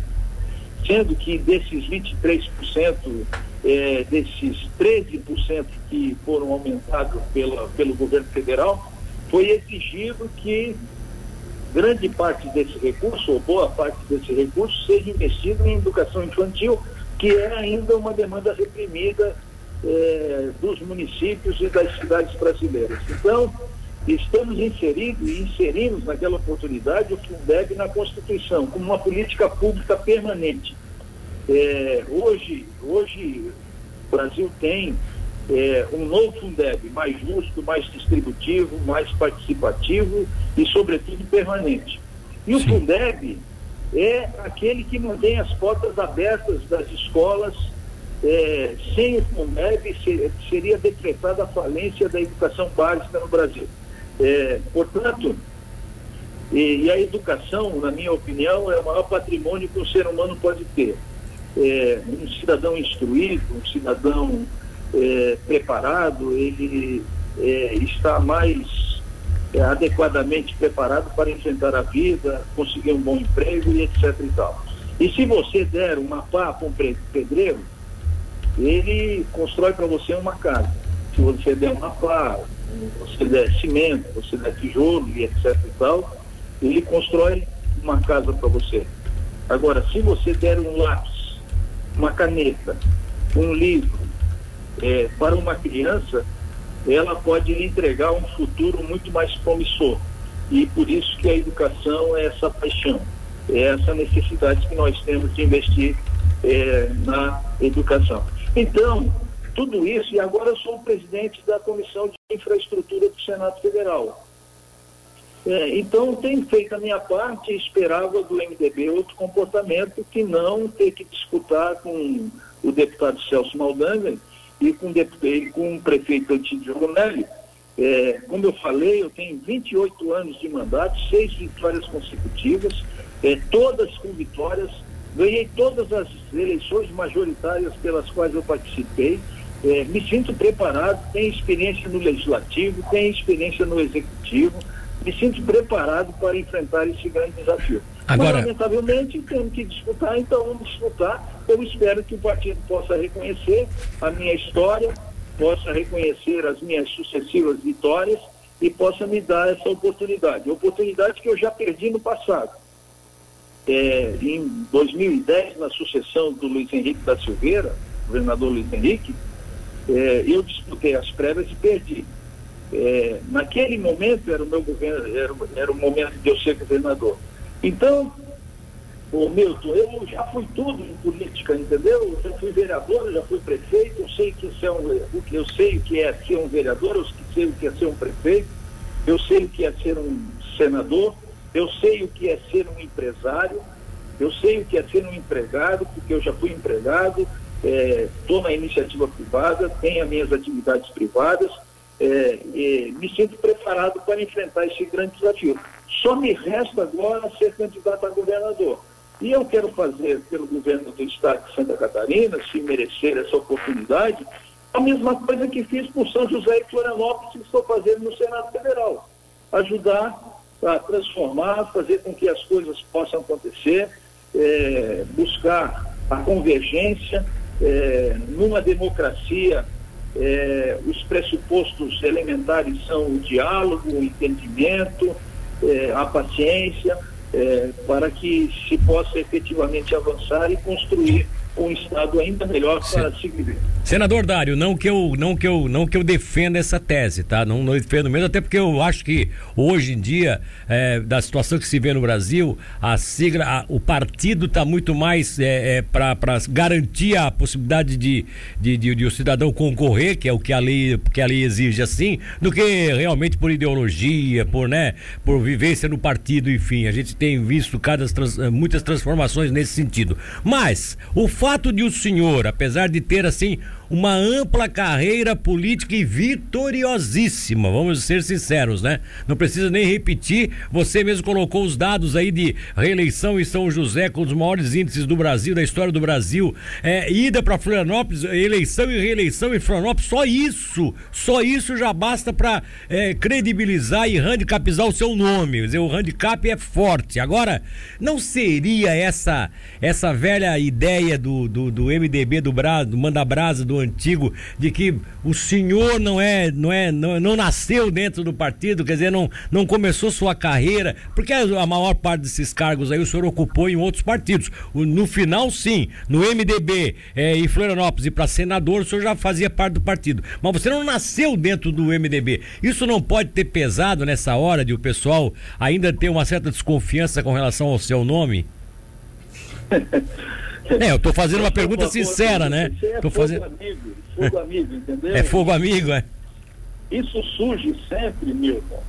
sendo 0.86 1.14
que 1.14 1.38
desses 1.38 1.88
23%, 1.88 3.24
é, 3.64 4.04
desses 4.10 4.68
13% 4.78 5.64
que 5.88 6.16
foram 6.24 6.52
aumentados 6.52 7.20
pela, 7.32 7.68
pelo 7.68 7.94
governo 7.94 8.26
federal, 8.28 8.92
foi 9.30 9.50
exigido 9.50 10.30
que 10.36 10.76
grande 11.72 12.08
parte 12.08 12.48
desse 12.50 12.78
recurso, 12.78 13.32
ou 13.32 13.40
boa 13.40 13.68
parte 13.68 13.98
desse 14.08 14.32
recurso, 14.32 14.86
seja 14.86 15.10
investido 15.10 15.66
em 15.66 15.76
educação 15.76 16.22
infantil, 16.22 16.78
que 17.18 17.34
é 17.34 17.54
ainda 17.54 17.96
uma 17.96 18.12
demanda 18.12 18.52
reprimida 18.52 19.34
é, 19.84 20.50
dos 20.60 20.80
municípios 20.80 21.60
e 21.60 21.68
das 21.68 21.94
cidades 21.98 22.34
brasileiras. 22.36 22.98
Então, 23.10 23.52
estamos 24.14 24.58
inseridos 24.58 25.28
e 25.28 25.42
inserimos 25.42 26.04
naquela 26.04 26.36
oportunidade 26.36 27.14
o 27.14 27.16
Fundeb 27.16 27.74
na 27.74 27.88
Constituição, 27.88 28.66
como 28.66 28.84
uma 28.84 28.98
política 28.98 29.48
pública 29.48 29.96
permanente 29.96 30.74
é, 31.48 32.04
hoje, 32.08 32.66
hoje 32.82 33.52
o 34.08 34.16
Brasil 34.16 34.50
tem 34.60 34.94
é, 35.48 35.86
um 35.92 36.04
novo 36.04 36.32
Fundeb 36.40 36.90
mais 36.90 37.18
justo, 37.20 37.62
mais 37.62 37.84
distributivo, 37.92 38.78
mais 38.84 39.10
participativo 39.12 40.26
e, 40.56 40.66
sobretudo, 40.66 41.24
permanente. 41.30 42.00
E 42.46 42.54
o 42.54 42.60
Sim. 42.60 42.68
Fundeb 42.68 43.38
é 43.94 44.28
aquele 44.44 44.82
que 44.82 44.98
mantém 44.98 45.38
as 45.38 45.52
portas 45.54 45.98
abertas 45.98 46.62
das 46.68 46.90
escolas. 46.90 47.54
É, 48.24 48.74
sem 48.94 49.18
o 49.18 49.22
Fundeb 49.26 49.94
ser, 50.02 50.32
seria 50.48 50.78
decretada 50.78 51.44
a 51.44 51.46
falência 51.46 52.08
da 52.08 52.20
educação 52.20 52.68
básica 52.74 53.20
no 53.20 53.28
Brasil. 53.28 53.68
É, 54.18 54.60
portanto, 54.72 55.36
e, 56.52 56.84
e 56.84 56.90
a 56.90 57.00
educação, 57.00 57.78
na 57.80 57.90
minha 57.90 58.12
opinião, 58.12 58.70
é 58.70 58.78
o 58.78 58.84
maior 58.84 59.02
patrimônio 59.02 59.68
que 59.68 59.78
o 59.78 59.86
ser 59.86 60.06
humano 60.06 60.36
pode 60.36 60.64
ter 60.76 60.96
é, 61.56 62.00
um 62.06 62.28
cidadão 62.28 62.76
instruído, 62.76 63.42
um 63.54 63.66
cidadão 63.66 64.46
é, 64.94 65.38
preparado, 65.46 66.32
ele 66.32 67.02
é, 67.38 67.74
está 67.74 68.20
mais 68.20 69.00
é, 69.54 69.60
adequadamente 69.60 70.54
preparado 70.56 71.14
para 71.14 71.30
enfrentar 71.30 71.74
a 71.74 71.82
vida, 71.82 72.42
conseguir 72.54 72.92
um 72.92 73.00
bom 73.00 73.16
emprego 73.16 73.70
e 73.72 73.82
etc. 73.82 74.14
E, 74.20 74.28
tal. 74.34 74.62
e 75.00 75.10
se 75.10 75.24
você 75.24 75.64
der 75.64 75.98
uma 75.98 76.22
pá 76.22 76.52
para 76.52 76.68
um 76.68 76.72
pedreiro, 77.12 77.58
ele 78.58 79.26
constrói 79.32 79.72
para 79.72 79.86
você 79.86 80.14
uma 80.14 80.36
casa. 80.36 80.70
Se 81.14 81.20
você 81.20 81.54
der 81.54 81.72
uma 81.72 81.90
pá, 81.90 82.38
você 82.98 83.24
der 83.24 83.52
cimento, 83.60 84.12
você 84.14 84.36
der 84.36 84.54
tijolo 84.56 85.08
e 85.14 85.24
etc. 85.24 85.56
e 85.64 85.70
tal, 85.78 86.16
ele 86.62 86.82
constrói 86.82 87.46
uma 87.82 88.00
casa 88.00 88.32
para 88.32 88.48
você. 88.48 88.86
Agora, 89.48 89.84
se 89.92 90.00
você 90.00 90.34
der 90.34 90.58
um 90.58 90.76
lápis, 90.76 91.38
uma 91.96 92.12
caneta, 92.12 92.76
um 93.34 93.52
livro, 93.52 93.98
é, 94.82 95.08
para 95.18 95.34
uma 95.34 95.54
criança, 95.54 96.24
ela 96.86 97.16
pode 97.16 97.52
lhe 97.52 97.66
entregar 97.66 98.12
um 98.12 98.22
futuro 98.22 98.82
muito 98.84 99.10
mais 99.10 99.34
promissor. 99.36 99.98
E 100.50 100.66
por 100.66 100.88
isso 100.88 101.16
que 101.18 101.28
a 101.28 101.36
educação 101.36 102.16
é 102.16 102.26
essa 102.26 102.50
paixão, 102.50 103.00
é 103.48 103.60
essa 103.60 103.94
necessidade 103.94 104.66
que 104.68 104.74
nós 104.74 105.00
temos 105.02 105.34
de 105.34 105.42
investir 105.42 105.96
é, 106.44 106.90
na 107.04 107.40
educação. 107.60 108.22
Então, 108.54 109.12
tudo 109.56 109.86
isso, 109.86 110.14
e 110.14 110.20
agora 110.20 110.50
eu 110.50 110.56
sou 110.58 110.76
o 110.76 110.82
presidente 110.84 111.42
da 111.46 111.58
Comissão 111.58 112.08
de 112.08 112.36
Infraestrutura 112.36 113.08
do 113.08 113.20
Senado 113.20 113.58
Federal. 113.60 114.22
É, 115.46 115.78
então, 115.78 116.14
tenho 116.14 116.44
feito 116.46 116.74
a 116.74 116.78
minha 116.78 116.98
parte 116.98 117.52
e 117.52 117.56
esperava 117.56 118.22
do 118.22 118.34
MDB 118.34 118.90
outro 118.90 119.14
comportamento 119.16 120.04
que 120.10 120.22
não 120.22 120.68
ter 120.68 120.90
que 120.90 121.04
disputar 121.04 121.76
com 121.76 122.28
o 122.62 122.72
deputado 122.72 123.20
Celso 123.22 123.56
Maldanga 123.56 124.14
e 124.60 124.72
com, 124.72 124.92
com 125.52 125.76
o 125.76 125.80
prefeito 125.80 126.34
Antídio 126.34 126.76
Ronelli 126.76 127.24
É, 127.78 128.20
como 128.28 128.44
eu 128.44 128.52
falei, 128.54 129.02
eu 129.02 129.10
tenho 129.10 129.38
28 129.38 130.12
anos 130.12 130.40
de 130.40 130.48
mandato, 130.48 130.98
seis 131.08 131.32
vitórias 131.34 131.86
consecutivas, 131.86 132.84
é, 133.22 133.38
todas 133.50 133.96
com 133.98 134.08
vitórias. 134.12 134.70
Ganhei 135.14 135.48
todas 135.56 135.90
as 135.92 136.08
eleições 136.32 136.90
majoritárias 136.90 137.72
pelas 137.76 138.10
quais 138.10 138.34
eu 138.34 138.42
participei. 138.42 139.20
É, 139.64 139.84
me 139.84 140.00
sinto 140.06 140.34
preparado, 140.34 141.00
tenho 141.12 141.32
experiência 141.32 141.88
no 141.88 141.98
legislativo, 141.98 142.82
tenho 142.90 143.10
experiência 143.10 143.64
no 143.64 143.80
executivo, 143.80 144.58
me 145.04 145.12
sinto 145.12 145.42
preparado 145.42 146.12
para 146.20 146.36
enfrentar 146.36 146.86
esse 146.86 147.08
grande 147.08 147.32
desafio. 147.32 147.82
Agora... 148.06 148.34
Mas, 148.34 148.42
lamentavelmente, 148.42 149.20
temos 149.22 149.52
que 149.52 149.64
disputar, 149.64 150.18
então 150.18 150.44
vamos 150.44 150.68
disputar. 150.68 151.44
Eu 151.48 151.62
espero 151.62 152.02
que 152.04 152.14
o 152.14 152.18
partido 152.18 152.58
possa 152.68 152.96
reconhecer 152.96 153.66
a 154.00 154.10
minha 154.10 154.34
história, 154.34 154.92
possa 155.38 155.72
reconhecer 155.72 156.46
as 156.46 156.60
minhas 156.60 156.88
sucessivas 156.90 157.58
vitórias 157.60 158.20
e 158.60 158.70
possa 158.70 159.06
me 159.06 159.20
dar 159.20 159.48
essa 159.48 159.68
oportunidade. 159.68 160.48
Oportunidade 160.50 161.20
que 161.20 161.28
eu 161.28 161.36
já 161.36 161.50
perdi 161.50 161.90
no 161.90 162.00
passado. 162.00 162.50
É, 163.66 164.14
em 164.22 164.66
2010, 164.70 165.58
na 165.58 165.68
sucessão 165.70 166.32
do 166.32 166.46
Luiz 166.46 166.72
Henrique 166.72 167.00
da 167.00 167.18
Silveira, 167.18 167.74
governador 168.06 168.50
Luiz 168.50 168.72
Henrique, 168.72 169.12
é, 169.88 170.24
eu 170.26 170.42
disputei 170.42 170.94
as 170.94 171.10
prévias 171.12 171.50
e 171.50 171.54
perdi. 171.56 172.04
É, 172.72 173.20
naquele 173.28 173.78
momento 173.78 174.32
era 174.32 174.42
o 174.42 174.46
meu 174.46 174.62
governo, 174.62 175.16
era, 175.16 175.34
era 175.54 175.72
o 175.72 175.76
momento 175.76 176.18
de 176.18 176.28
eu 176.28 176.36
ser 176.38 176.54
governador. 176.54 177.18
Então, 177.62 178.12
Ô 179.12 179.28
Milton, 179.28 179.74
eu 179.74 180.06
já 180.08 180.24
fui 180.24 180.46
tudo 180.54 180.82
em 180.82 180.96
política, 180.96 181.54
entendeu? 181.54 182.18
Eu 182.24 182.30
já 182.30 182.36
fui 182.38 182.50
vereador, 182.50 183.06
eu 183.06 183.12
já 183.12 183.22
fui 183.22 183.38
prefeito, 183.38 184.02
eu 184.02 184.08
sei 184.10 184.32
que 184.32 184.50
é 184.62 184.70
um, 184.70 184.92
eu 185.30 185.46
sei 185.50 185.76
o 185.76 185.80
que 185.80 186.02
é 186.02 186.12
ser 186.26 186.36
um 186.36 186.48
vereador, 186.48 186.96
eu 186.96 187.06
sei 187.32 187.46
o 187.46 187.52
que 187.52 187.68
é 187.68 187.72
ser 187.72 187.86
um 187.86 187.94
prefeito, 187.94 188.48
eu 189.06 189.18
sei 189.20 189.44
o 189.44 189.48
que 189.48 189.64
é 189.64 189.72
ser 189.72 189.96
um 189.96 190.20
senador, 190.56 191.16
eu 191.54 191.68
sei 191.80 192.02
o 192.02 192.08
que 192.08 192.28
é 192.28 192.38
ser 192.50 192.68
um 192.68 192.80
empresário, 192.80 193.60
eu 194.18 194.32
sei 194.32 194.58
o 194.58 194.64
que 194.64 194.76
é 194.76 194.82
ser 194.82 195.06
um 195.06 195.14
empregado, 195.14 195.86
porque 195.86 196.12
eu 196.12 196.20
já 196.20 196.32
fui 196.32 196.50
empregado, 196.50 197.28
estou 197.62 198.40
é, 198.40 198.42
na 198.42 198.52
iniciativa 198.52 199.08
privada, 199.08 199.68
tenho 199.80 200.04
as 200.04 200.08
minhas 200.08 200.32
atividades 200.32 200.88
privadas, 200.90 201.50
é, 201.98 202.38
me 202.98 203.08
sinto 203.14 203.36
preparado 203.38 204.00
para 204.02 204.20
enfrentar 204.20 204.66
esse 204.66 204.84
grande 204.84 205.16
desafio. 205.18 205.58
Só 206.02 206.14
me 206.14 206.32
resta 206.32 206.82
agora 206.82 207.30
ser 207.38 207.54
candidato 207.54 208.06
a 208.06 208.10
governador. 208.10 208.80
E 209.20 209.32
eu 209.32 209.44
quero 209.46 209.68
fazer 209.68 210.20
pelo 210.28 210.46
governo 210.46 210.92
do 210.92 211.02
estado 211.02 211.46
de 211.48 211.54
Santa 211.54 211.76
Catarina, 211.76 212.38
se 212.52 212.60
merecer 212.60 213.16
essa 213.16 213.36
oportunidade, 213.36 214.26
a 214.74 214.80
mesma 214.80 215.16
coisa 215.16 215.48
que 215.48 215.64
fiz 215.64 215.88
por 215.90 216.06
São 216.08 216.28
José 216.28 216.58
e 216.58 216.64
Florianópolis 216.70 217.34
e 217.36 217.38
estou 217.38 217.62
fazendo 217.62 218.04
no 218.04 218.16
Senado 218.16 218.52
Federal. 218.52 219.08
Ajudar 219.52 220.42
a 220.62 220.78
transformar, 220.78 221.72
fazer 221.72 222.02
com 222.02 222.12
que 222.12 222.28
as 222.28 222.42
coisas 222.44 222.82
possam 222.92 223.20
acontecer, 223.20 223.88
é, 224.34 225.04
buscar 225.12 225.96
a 226.10 226.16
convergência 226.16 227.24
é, 227.60 228.16
numa 228.28 228.60
democracia. 228.60 229.64
É, 230.18 230.78
os 230.86 231.02
pressupostos 231.02 232.02
elementares 232.02 232.86
são 232.86 233.06
o 233.06 233.18
diálogo, 233.18 233.90
o 233.90 234.02
entendimento, 234.02 235.14
é, 235.62 235.92
a 235.94 236.06
paciência, 236.06 236.96
é, 237.34 237.68
para 237.86 238.10
que 238.10 238.50
se 238.66 238.78
possa 238.78 239.18
efetivamente 239.18 239.94
avançar 239.94 240.50
e 240.50 240.56
construir 240.56 241.26
um 241.56 241.70
estado 241.70 242.20
ainda 242.20 242.46
melhor 242.46 242.80
para 242.90 243.10
se 243.12 243.28
viver. 243.28 243.56
Senador 243.84 244.26
Dário, 244.26 244.56
não 244.56 244.76
que 244.76 244.88
eu 244.88 245.14
não 245.16 245.36
que 245.36 245.46
eu 245.46 245.68
não 245.68 245.86
que 245.86 245.96
eu 245.96 246.02
defenda 246.02 246.58
essa 246.58 246.78
tese, 246.78 247.22
tá? 247.22 247.44
Não, 247.44 247.62
não 247.62 247.72
defendo 247.72 248.10
mesmo, 248.10 248.26
até 248.26 248.40
porque 248.40 248.58
eu 248.58 248.82
acho 248.82 249.04
que 249.04 249.30
hoje 249.56 249.92
em 249.92 250.00
dia 250.00 250.40
é, 250.68 251.00
da 251.00 251.22
situação 251.22 251.58
que 251.58 251.66
se 251.66 251.78
vê 251.78 251.94
no 251.94 252.00
Brasil, 252.00 252.58
a 252.82 252.98
sigla, 252.98 253.44
a, 253.44 253.64
o 253.68 253.78
partido 253.78 254.46
está 254.46 254.64
muito 254.64 254.94
mais 254.94 255.38
é, 255.38 255.78
é, 255.78 255.82
para 255.82 256.16
garantir 256.50 257.16
a 257.16 257.30
possibilidade 257.30 257.96
de, 257.96 258.26
de, 258.60 258.76
de, 258.76 258.94
de, 258.94 259.04
o 259.06 259.10
cidadão 259.10 259.52
concorrer, 259.52 260.18
que 260.18 260.28
é 260.28 260.32
o 260.32 260.38
que 260.38 260.52
a 260.52 260.58
lei 260.58 261.00
que 261.12 261.20
a 261.20 261.26
lei 261.26 261.44
exige 261.44 261.80
assim, 261.80 262.18
do 262.42 262.50
que 262.50 262.60
realmente 262.92 263.38
por 263.38 263.52
ideologia, 263.52 264.44
por 264.44 264.68
né, 264.68 264.94
por 265.24 265.40
vivência 265.40 265.88
no 265.88 265.96
partido, 265.96 266.50
enfim. 266.50 266.88
A 266.88 266.92
gente 266.92 267.14
tem 267.14 267.42
visto 267.44 267.78
cada 267.78 268.04
trans, 268.08 268.36
muitas 268.50 268.82
transformações 268.82 269.52
nesse 269.52 269.72
sentido. 269.72 270.18
Mas 270.42 270.98
o 271.14 271.28
fato 271.28 271.45
de 271.72 271.82
o 271.82 271.90
senhor, 271.90 272.46
apesar 272.46 272.88
de 272.88 273.00
ter 273.00 273.24
assim 273.26 273.58
uma 273.88 274.12
ampla 274.12 274.68
carreira 274.68 275.36
política 275.36 275.94
e 275.94 276.04
vitoriosíssima, 276.04 277.70
vamos 277.70 278.04
ser 278.04 278.22
sinceros, 278.22 278.82
né? 278.82 279.00
Não 279.26 279.36
precisa 279.36 279.70
nem 279.70 279.86
repetir, 279.86 280.50
você 280.70 281.04
mesmo 281.04 281.24
colocou 281.24 281.64
os 281.64 281.76
dados 281.76 282.16
aí 282.16 282.30
de 282.30 282.54
reeleição 282.76 283.38
em 283.38 283.44
São 283.44 283.70
José 283.70 284.08
com 284.08 284.22
os 284.22 284.32
maiores 284.32 284.74
índices 284.74 285.06
do 285.06 285.16
Brasil, 285.16 285.54
da 285.54 285.62
história 285.62 285.92
do 285.92 286.00
Brasil, 286.00 286.54
é, 286.82 287.10
ida 287.10 287.42
para 287.42 287.58
Florianópolis, 287.58 288.24
eleição 288.24 288.90
e 288.90 288.98
reeleição 288.98 289.54
em 289.54 289.60
Florianópolis, 289.60 290.08
só 290.08 290.24
isso, 290.24 290.94
só 291.12 291.42
isso 291.42 291.76
já 291.76 291.92
basta 291.92 292.32
para 292.32 292.62
é, 292.88 293.14
credibilizar 293.14 294.08
e 294.08 294.18
handicapizar 294.18 294.86
o 294.86 294.92
seu 294.92 295.14
nome, 295.14 295.60
quer 295.60 295.66
dizer, 295.66 295.78
o 295.78 295.90
handicap 295.90 296.48
é 296.48 296.56
forte. 296.56 297.20
Agora, 297.20 297.62
não 298.00 298.18
seria 298.18 298.94
essa 298.94 299.50
essa 299.80 300.12
velha 300.12 300.58
ideia 300.58 301.18
do, 301.18 301.48
do, 301.48 301.70
do 301.70 301.84
MDB 301.84 302.40
do, 302.40 302.52
Bra, 302.52 302.84
do 302.84 302.96
Manda 302.96 303.24
Brasa, 303.24 303.64
do 303.64 303.75
antigo 303.78 304.32
de 304.58 304.70
que 304.70 304.94
o 305.24 305.34
senhor 305.34 305.98
não 305.98 306.20
é, 306.20 306.50
não 306.50 306.72
é, 306.72 306.92
não, 306.92 307.18
não 307.20 307.36
nasceu 307.36 307.90
dentro 307.90 308.22
do 308.22 308.32
partido, 308.32 308.84
quer 308.84 308.94
dizer, 308.94 309.10
não, 309.10 309.30
não 309.50 309.66
começou 309.66 310.10
sua 310.10 310.34
carreira, 310.34 310.96
porque 311.14 311.32
a 311.32 311.66
maior 311.66 311.94
parte 311.94 312.22
desses 312.22 312.52
cargos 312.52 312.92
aí 312.92 312.98
o 312.98 313.06
senhor 313.06 313.24
ocupou 313.24 313.68
em 313.68 313.76
outros 313.76 314.02
partidos. 314.02 314.50
No 314.74 315.06
final, 315.06 315.50
sim, 315.50 315.88
no 316.08 316.20
MDB 316.20 316.96
é, 317.14 317.36
em 317.36 317.48
Florianópolis 317.48 318.06
e 318.06 318.10
para 318.10 318.26
senador, 318.26 318.82
o 318.82 318.84
senhor 318.84 319.02
já 319.02 319.16
fazia 319.16 319.50
parte 319.50 319.74
do 319.74 319.80
partido. 319.80 320.22
Mas 320.40 320.52
você 320.52 320.70
não 320.70 320.84
nasceu 320.84 321.36
dentro 321.36 321.72
do 321.72 321.84
MDB. 321.84 322.40
Isso 322.62 322.86
não 322.86 323.00
pode 323.00 323.30
ter 323.30 323.44
pesado 323.44 324.04
nessa 324.04 324.36
hora 324.36 324.64
de 324.64 324.72
o 324.72 324.78
pessoal 324.78 325.32
ainda 325.58 325.92
ter 325.92 326.08
uma 326.08 326.24
certa 326.24 326.50
desconfiança 326.50 327.22
com 327.22 327.32
relação 327.32 327.68
ao 327.68 327.78
seu 327.78 328.04
nome? 328.04 328.46
É, 330.80 330.90
eu 330.90 330.98
tô 330.98 331.12
fazendo 331.12 331.40
uma 331.40 331.50
pergunta 331.50 331.88
sincera, 331.88 332.48
né? 332.48 332.72
É 332.82 333.00
tô 333.00 333.10
fazendo... 333.10 333.44
amigo, 333.44 333.94
fogo 334.14 334.38
amigo, 334.38 334.74
entendeu? 334.74 335.16
É 335.16 335.22
fogo 335.22 335.50
amigo, 335.50 335.92
é. 335.92 336.04
Isso 336.90 337.22
surge 337.36 337.74
sempre, 337.88 338.32
Milton, 338.32 338.82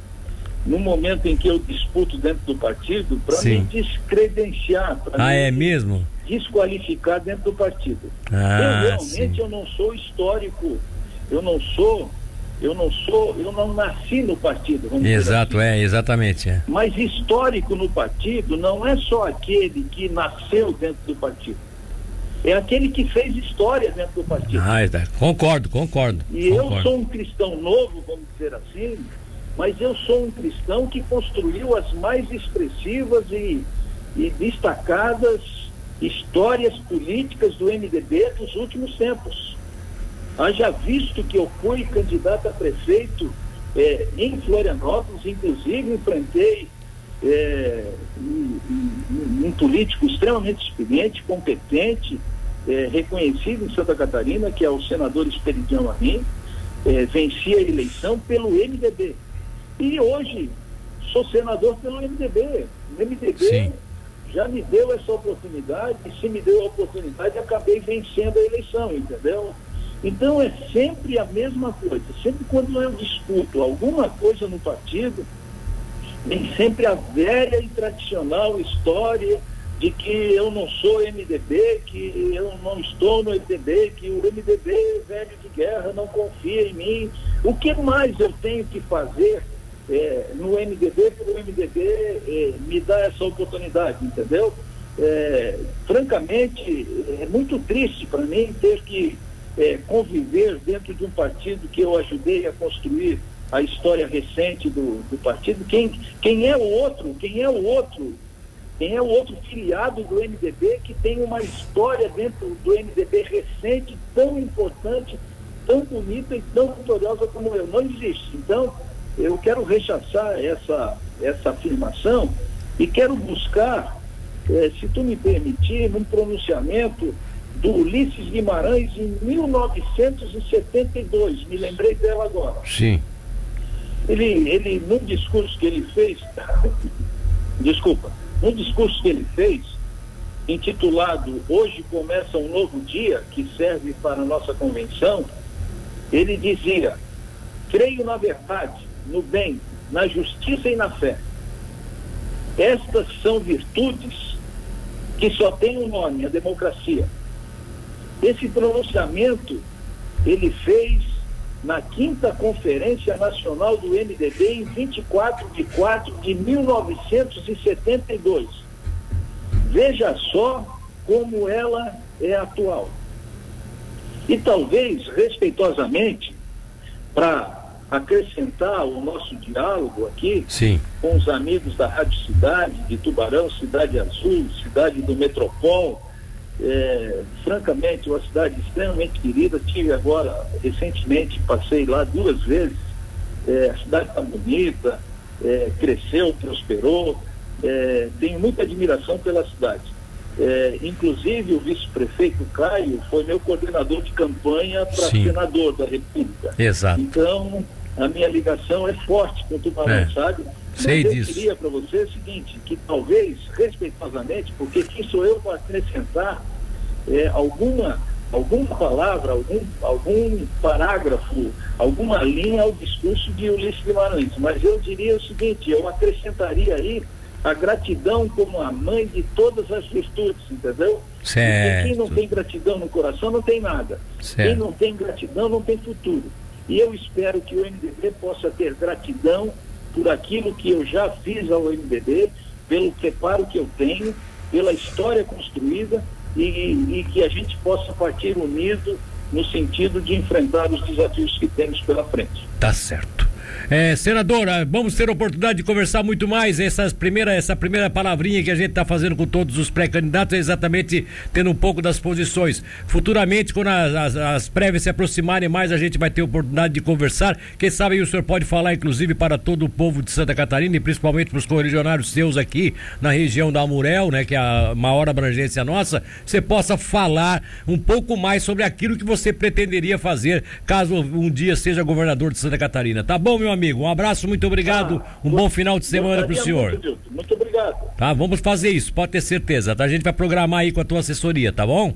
no 0.66 0.78
momento 0.78 1.26
em 1.26 1.36
que 1.36 1.48
eu 1.48 1.60
disputo 1.60 2.18
dentro 2.18 2.46
do 2.46 2.56
partido 2.56 3.20
para 3.26 3.42
me 3.42 3.62
descredenciar. 3.62 5.00
Ah, 5.14 5.34
é 5.34 5.50
mesmo? 5.50 6.06
Desqualificar 6.28 7.20
dentro 7.20 7.46
do 7.46 7.54
partido. 7.54 8.12
Ah, 8.32 8.60
eu 8.60 8.88
realmente 8.88 9.36
sim. 9.36 9.42
eu 9.42 9.50
não 9.50 9.66
sou 9.66 9.94
histórico, 9.94 10.78
eu 11.32 11.42
não 11.42 11.60
sou 11.60 12.12
eu 12.62 12.74
não 12.74 12.92
sou, 12.92 13.36
eu 13.40 13.52
não 13.52 13.74
nasci 13.74 14.22
no 14.22 14.36
partido. 14.36 14.90
Exato, 15.06 15.58
assim. 15.58 15.68
é, 15.68 15.80
exatamente. 15.80 16.50
É. 16.50 16.62
Mas 16.68 16.98
histórico 16.98 17.76
no 17.76 17.88
partido 17.90 18.58
não 18.58 18.86
é 18.86 18.98
só 18.98 19.28
aquele 19.28 19.84
que 19.84 20.10
nasceu 20.10 20.74
dentro 20.74 20.98
do 21.06 21.16
partido. 21.16 21.58
É 22.44 22.54
aquele 22.54 22.90
que 22.90 23.04
fez 23.06 23.36
história 23.36 23.92
dentro 23.92 24.22
do 24.22 24.24
partido. 24.24 24.62
Ah, 24.62 24.88
tá. 24.90 25.04
Concordo, 25.20 25.70
concordo. 25.70 26.24
E 26.32 26.50
concordo. 26.50 26.76
eu 26.76 26.82
sou 26.84 26.98
um 26.98 27.06
cristão 27.06 27.62
novo, 27.62 28.04
vamos 28.08 28.26
dizer 28.34 28.54
assim, 28.54 28.98
mas 29.58 29.80
eu 29.82 29.96
sou 29.96 30.26
um 30.26 30.32
cristão 30.32 30.88
que 30.88 31.02
construiu 31.04 31.76
as 31.76 31.92
mais 31.94 32.30
expressivas 32.32 33.26
e, 33.32 33.64
e 34.16 34.30
destacadas 34.40 35.42
histórias 36.02 36.78
políticas 36.82 37.56
do 37.56 37.66
MDB 37.66 38.32
dos 38.38 38.56
últimos 38.56 38.96
tempos. 38.96 39.57
Haja 40.38 40.70
visto 40.70 41.24
que 41.24 41.38
eu 41.38 41.50
fui 41.62 41.84
candidato 41.86 42.48
a 42.48 42.52
prefeito 42.52 43.34
é, 43.76 44.08
em 44.18 44.40
Florianópolis, 44.42 45.26
inclusive 45.26 45.94
enfrentei 45.94 46.68
é, 47.24 47.92
um, 48.20 48.60
um, 48.70 49.48
um, 49.48 49.52
político 49.52 50.06
extremamente 50.06 50.70
experiente, 50.70 51.24
competente, 51.24 52.20
é, 52.68 52.88
reconhecido 52.92 53.66
em 53.66 53.74
Santa 53.74 53.96
Catarina, 53.96 54.52
que 54.52 54.64
é 54.64 54.70
o 54.70 54.82
senador 54.82 55.28
Esperidião 55.28 55.90
Arim, 55.90 56.24
é, 56.86 57.06
venci 57.06 57.56
a 57.56 57.62
eleição 57.62 58.20
pelo 58.20 58.52
MDB. 58.52 59.16
E 59.80 60.00
hoje 60.00 60.50
sou 61.12 61.26
senador 61.26 61.78
pelo 61.78 62.02
MDB. 62.02 62.66
O 62.98 63.02
MDB 63.02 63.36
Sim. 63.38 63.74
já 64.32 64.48
me 64.48 64.62
deu 64.62 64.94
essa 64.94 65.12
oportunidade, 65.12 65.98
e 66.06 66.12
se 66.20 66.30
me 66.30 66.42
deu 66.42 66.62
a 66.62 66.66
oportunidade, 66.66 67.40
acabei 67.40 67.80
vencendo 67.80 68.38
a 68.38 68.46
eleição, 68.46 68.94
entendeu? 68.94 69.56
Então 70.04 70.42
é 70.42 70.52
sempre 70.72 71.18
a 71.18 71.26
mesma 71.26 71.74
coisa. 71.74 72.06
Sempre 72.22 72.46
quando 72.46 72.82
eu 72.82 72.92
discuto 72.92 73.62
alguma 73.62 74.10
coisa 74.10 74.48
no 74.48 74.60
partido, 74.60 75.26
tem 76.28 76.54
sempre 76.56 76.86
a 76.86 76.94
velha 76.94 77.60
e 77.60 77.68
tradicional 77.70 78.60
história 78.60 79.40
de 79.80 79.92
que 79.92 80.34
eu 80.34 80.50
não 80.50 80.68
sou 80.68 81.00
MDB, 81.02 81.82
que 81.86 82.32
eu 82.34 82.54
não 82.64 82.80
estou 82.80 83.24
no 83.24 83.32
MDB, 83.32 83.94
que 83.96 84.10
o 84.10 84.18
MDB 84.24 84.72
é 84.72 85.02
velho 85.08 85.38
de 85.42 85.50
guerra, 85.50 85.94
não 85.96 86.08
confia 86.08 86.68
em 86.68 86.74
mim. 86.74 87.12
O 87.44 87.54
que 87.54 87.74
mais 87.76 88.20
eu 88.20 88.34
tenho 88.42 88.66
que 88.66 88.80
fazer 88.82 89.44
é, 89.90 90.32
no 90.34 90.54
MDB 90.54 91.12
para 91.12 91.32
o 91.32 91.38
MDB 91.38 91.80
é, 91.82 92.54
me 92.68 92.80
dar 92.80 93.02
essa 93.02 93.24
oportunidade, 93.24 94.04
entendeu? 94.04 94.54
É, 95.00 95.60
francamente, 95.86 96.88
é 97.22 97.28
muito 97.28 97.60
triste 97.60 98.08
para 98.08 98.22
mim 98.22 98.54
ter 98.60 98.82
que 98.82 99.16
é, 99.58 99.80
conviver 99.88 100.58
dentro 100.60 100.94
de 100.94 101.06
um 101.06 101.10
partido 101.10 101.68
que 101.68 101.82
eu 101.82 101.98
ajudei 101.98 102.48
a 102.48 102.52
construir 102.52 103.20
a 103.52 103.62
história 103.62 104.08
recente 104.08 104.70
do, 104.70 105.02
do 105.10 105.18
partido. 105.18 105.66
Quem, 105.66 105.90
quem 106.22 106.48
é 106.48 106.56
o 106.58 106.62
outro? 106.62 107.14
Quem 107.16 107.42
é 107.42 107.50
o 107.50 107.64
outro 107.64 108.14
quem 108.78 108.96
é 108.96 109.02
o 109.02 109.08
outro 109.08 109.36
filiado 109.50 110.04
do 110.04 110.16
MDB 110.16 110.80
que 110.84 110.94
tem 110.94 111.22
uma 111.24 111.42
história 111.42 112.08
dentro 112.10 112.56
do 112.64 112.72
MDB 112.72 113.24
recente, 113.24 113.98
tão 114.14 114.38
importante, 114.38 115.18
tão 115.66 115.82
bonita 115.82 116.36
e 116.36 116.44
tão 116.54 116.72
vitoriosa 116.74 117.26
como 117.28 117.56
eu? 117.56 117.66
Não 117.66 117.82
existe. 117.82 118.36
Então, 118.36 118.72
eu 119.18 119.36
quero 119.40 119.64
rechaçar 119.64 120.40
essa, 120.40 120.96
essa 121.20 121.50
afirmação 121.50 122.30
e 122.78 122.86
quero 122.86 123.16
buscar, 123.16 124.00
eh, 124.48 124.72
se 124.80 124.88
tu 124.90 125.04
me 125.04 125.16
permitir, 125.16 125.94
um 125.96 126.04
pronunciamento 126.04 127.16
do 127.62 127.72
Ulisses 127.72 128.30
Guimarães 128.30 128.92
em 128.98 129.18
1972. 129.22 131.48
Me 131.48 131.58
lembrei 131.58 131.96
dela 131.96 132.26
agora. 132.26 132.58
Sim. 132.66 133.02
Ele, 134.08 134.50
ele 134.50 134.80
num 134.88 135.00
discurso 135.00 135.58
que 135.60 135.66
ele 135.66 135.82
fez, 135.94 136.20
desculpa, 137.60 138.10
um 138.42 138.52
discurso 138.52 139.02
que 139.02 139.10
ele 139.10 139.26
fez, 139.36 139.66
intitulado 140.48 141.42
Hoje 141.50 141.84
Começa 141.90 142.38
um 142.38 142.48
Novo 142.48 142.80
Dia, 142.82 143.24
que 143.32 143.50
serve 143.58 143.94
para 144.02 144.22
a 144.22 144.26
nossa 144.26 144.54
convenção, 144.54 145.26
ele 146.12 146.38
dizia: 146.38 146.98
Creio 147.70 148.06
na 148.06 148.18
verdade, 148.18 148.88
no 149.08 149.22
bem, 149.22 149.60
na 149.92 150.08
justiça 150.08 150.70
e 150.70 150.76
na 150.76 150.90
fé. 150.90 151.18
Estas 152.58 153.08
são 153.22 153.40
virtudes 153.40 154.38
que 155.18 155.30
só 155.32 155.52
têm 155.52 155.78
um 155.78 155.88
nome, 155.88 156.26
a 156.26 156.30
democracia. 156.30 157.08
Esse 158.22 158.50
pronunciamento 158.50 159.62
ele 160.26 160.50
fez 160.50 161.04
na 161.64 161.82
quinta 161.82 162.34
Conferência 162.34 163.16
Nacional 163.18 163.78
do 163.78 163.90
MDB 163.90 164.54
em 164.54 164.64
24 164.64 165.50
de 165.50 165.64
4 165.64 166.16
de 166.22 166.34
1972. 166.34 168.48
Veja 169.70 170.16
só 170.32 170.66
como 171.06 171.48
ela 171.50 171.94
é 172.22 172.36
atual. 172.36 172.90
E 174.28 174.38
talvez, 174.38 175.08
respeitosamente, 175.08 176.36
para 177.14 177.58
acrescentar 177.90 178.86
o 178.86 179.00
nosso 179.02 179.34
diálogo 179.38 180.08
aqui 180.08 180.46
Sim. 180.50 180.82
com 181.02 181.16
os 181.16 181.30
amigos 181.30 181.78
da 181.78 181.88
Rádio 181.88 182.20
Cidade, 182.26 182.74
de 182.88 182.98
Tubarão, 182.98 183.50
Cidade 183.50 183.98
Azul, 184.00 184.50
Cidade 184.62 185.02
do 185.02 185.16
Metropol, 185.16 186.02
é, 186.62 187.24
francamente, 187.44 188.10
uma 188.10 188.22
cidade 188.22 188.60
extremamente 188.60 189.20
querida. 189.20 189.60
Tive 189.60 189.92
agora, 189.94 190.46
recentemente, 190.64 191.40
passei 191.42 191.86
lá 191.86 192.04
duas 192.04 192.42
vezes. 192.42 192.78
É, 193.48 193.72
a 193.74 193.78
cidade 193.78 194.10
está 194.10 194.22
bonita, 194.22 195.00
é, 195.44 195.72
cresceu, 195.80 196.34
prosperou. 196.34 197.22
É, 197.64 198.10
tenho 198.20 198.40
muita 198.40 198.64
admiração 198.64 199.18
pela 199.18 199.48
cidade. 199.48 199.98
É, 200.40 200.78
inclusive, 200.84 201.54
o 201.54 201.60
vice-prefeito 201.60 202.46
Caio 202.54 203.02
foi 203.10 203.24
meu 203.24 203.40
coordenador 203.40 204.04
de 204.04 204.12
campanha 204.12 204.86
para 204.86 205.10
senador 205.10 205.76
da 205.76 205.86
República. 205.86 206.54
Exato. 206.60 207.02
Então, 207.02 207.66
a 207.98 208.08
minha 208.08 208.28
ligação 208.28 208.88
é 208.88 208.94
forte 208.94 209.44
com 209.46 209.56
o 209.56 209.60
Tubarão, 209.60 209.94
é. 209.94 210.10
sabe? 210.14 210.44
Sei 210.76 211.04
Mas 211.04 211.06
eu 211.06 211.20
disso. 211.20 211.34
queria 211.34 211.56
para 211.56 211.70
você 211.70 211.98
o 212.04 212.12
seguinte, 212.12 212.60
que 212.64 212.78
talvez, 212.88 213.38
respeitosamente, 213.54 214.54
porque 214.58 214.84
quem 214.84 215.04
sou 215.08 215.26
eu 215.26 215.40
para 215.40 215.56
acrescentar 215.56 216.44
é, 217.08 217.28
alguma, 217.28 218.00
alguma 218.32 218.76
palavra, 218.76 219.32
algum, 219.32 219.60
algum 219.82 220.46
parágrafo, 220.62 221.52
alguma 221.80 222.24
linha 222.24 222.62
ao 222.62 222.72
discurso 222.72 223.32
de 223.32 223.50
Ulisses 223.50 223.84
Guimarães. 223.84 224.32
Mas 224.38 224.64
eu 224.64 224.80
diria 224.80 225.16
o 225.16 225.22
seguinte, 225.22 225.72
eu 225.72 225.88
acrescentaria 225.88 226.76
aí 226.76 227.02
a 227.44 227.54
gratidão 227.54 228.28
como 228.30 228.62
a 228.62 228.72
mãe 228.72 229.08
de 229.08 229.24
todas 229.36 229.72
as 229.72 229.86
virtudes, 229.88 230.42
entendeu? 230.52 231.02
Certo. 231.24 231.76
Porque 231.76 231.88
quem 231.88 231.96
não 231.98 232.10
tem 232.10 232.28
gratidão 232.28 232.78
no 232.78 232.90
coração 232.90 233.32
não 233.32 233.42
tem 233.42 233.62
nada. 233.62 234.00
Certo. 234.22 234.48
Quem 234.48 234.56
não 234.56 234.72
tem 234.72 234.96
gratidão 234.96 235.50
não 235.50 235.62
tem 235.62 235.78
futuro. 235.78 236.24
E 236.68 236.80
eu 236.80 236.94
espero 236.94 237.42
que 237.42 237.56
o 237.56 237.62
MDB 237.62 238.12
possa 238.20 238.50
ter 238.50 238.74
gratidão 238.76 239.54
por 239.94 240.10
aquilo 240.10 240.54
que 240.54 240.72
eu 240.72 240.86
já 240.86 241.10
fiz 241.10 241.50
ao 241.52 241.64
MDB, 241.64 242.30
pelo 242.68 242.92
preparo 242.92 243.46
que 243.46 243.58
eu 243.58 243.68
tenho, 243.78 244.14
pela 244.52 244.72
história 244.74 245.24
construída 245.24 246.04
e, 246.36 246.42
e 246.42 247.06
que 247.12 247.24
a 247.24 247.30
gente 247.30 247.58
possa 247.58 247.94
partir 247.94 248.38
unido 248.38 249.00
no 249.32 249.44
sentido 249.46 250.02
de 250.02 250.16
enfrentar 250.16 250.72
os 250.72 250.82
desafios 250.86 251.38
que 251.38 251.48
temos 251.48 251.82
pela 251.82 252.04
frente. 252.04 252.48
Tá 252.60 252.74
certo. 252.74 253.17
É, 253.70 253.96
senadora, 253.96 254.66
vamos 254.66 254.96
ter 254.96 255.10
oportunidade 255.10 255.58
de 255.58 255.64
conversar 255.64 256.04
muito 256.04 256.28
mais. 256.28 256.60
Essas 256.60 256.94
primeira, 256.94 257.34
essa 257.34 257.56
primeira 257.56 257.90
palavrinha 257.90 258.44
que 258.44 258.52
a 258.52 258.56
gente 258.56 258.70
está 258.70 258.86
fazendo 258.86 259.16
com 259.16 259.26
todos 259.26 259.58
os 259.58 259.70
pré-candidatos 259.70 260.34
é 260.34 260.38
exatamente 260.38 261.06
tendo 261.34 261.50
um 261.50 261.56
pouco 261.56 261.82
das 261.82 262.00
posições. 262.00 262.64
Futuramente, 262.88 263.54
quando 263.54 263.68
as, 263.68 263.94
as, 263.94 264.16
as, 264.16 264.50
prévias 264.50 264.84
se 264.84 264.90
aproximarem 264.90 265.50
mais, 265.50 265.72
a 265.72 265.78
gente 265.78 265.98
vai 265.98 266.10
ter 266.10 266.22
oportunidade 266.22 266.74
de 266.74 266.82
conversar. 266.82 267.38
Quem 267.58 267.70
sabe 267.70 268.00
o 268.02 268.08
senhor 268.08 268.24
pode 268.24 268.46
falar, 268.46 268.74
inclusive, 268.74 269.14
para 269.14 269.38
todo 269.38 269.66
o 269.66 269.70
povo 269.70 270.02
de 270.02 270.12
Santa 270.12 270.34
Catarina 270.34 270.76
e 270.76 270.80
principalmente 270.80 271.30
para 271.30 271.40
os 271.40 271.46
correligionários 271.46 272.12
seus 272.12 272.38
aqui 272.38 272.74
na 273.02 273.12
região 273.12 273.52
da 273.52 273.62
Amurel, 273.62 274.12
né, 274.12 274.24
que 274.24 274.36
é 274.36 274.38
a 274.38 274.74
maior 274.76 275.10
abrangência 275.10 275.64
nossa, 275.66 276.02
você 276.26 276.42
possa 276.42 276.78
falar 276.78 277.44
um 277.68 277.78
pouco 277.78 278.16
mais 278.16 278.44
sobre 278.44 278.64
aquilo 278.64 278.98
que 278.98 279.04
você 279.04 279.34
pretenderia 279.34 279.98
fazer 279.98 280.44
caso 280.66 280.96
um 280.96 281.30
dia 281.30 281.56
seja 281.56 281.84
governador 281.84 282.32
de 282.32 282.40
Santa 282.40 282.58
Catarina. 282.58 283.04
Tá 283.04 283.18
bom, 283.38 283.44
meu 283.44 283.52
amigo? 283.52 283.82
Um 283.82 283.88
abraço, 283.88 284.28
muito 284.28 284.46
obrigado. 284.48 285.02
Ah, 285.06 285.18
um 285.24 285.30
bom 285.30 285.50
final 285.50 285.80
de 285.80 285.86
semana 285.86 286.24
para 286.24 286.34
o 286.34 286.36
senhor. 286.36 286.72
Muito, 286.72 286.98
muito 287.12 287.34
obrigado. 287.34 287.96
Tá, 287.96 288.14
vamos 288.14 288.40
fazer 288.40 288.70
isso, 288.70 288.92
pode 288.92 289.12
ter 289.12 289.22
certeza. 289.22 289.76
Tá? 289.76 289.84
A 289.84 289.88
gente 289.88 290.04
vai 290.04 290.14
programar 290.14 290.62
aí 290.62 290.72
com 290.72 290.82
a 290.82 290.86
tua 290.86 291.00
assessoria, 291.00 291.54
tá 291.54 291.66
bom? 291.66 291.94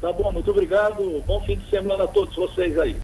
Tá 0.00 0.12
bom, 0.12 0.32
muito 0.32 0.50
obrigado. 0.50 1.22
Bom 1.26 1.40
fim 1.42 1.56
de 1.56 1.70
semana 1.70 2.04
a 2.04 2.06
todos 2.06 2.34
vocês 2.34 2.78
aí. 2.78 2.94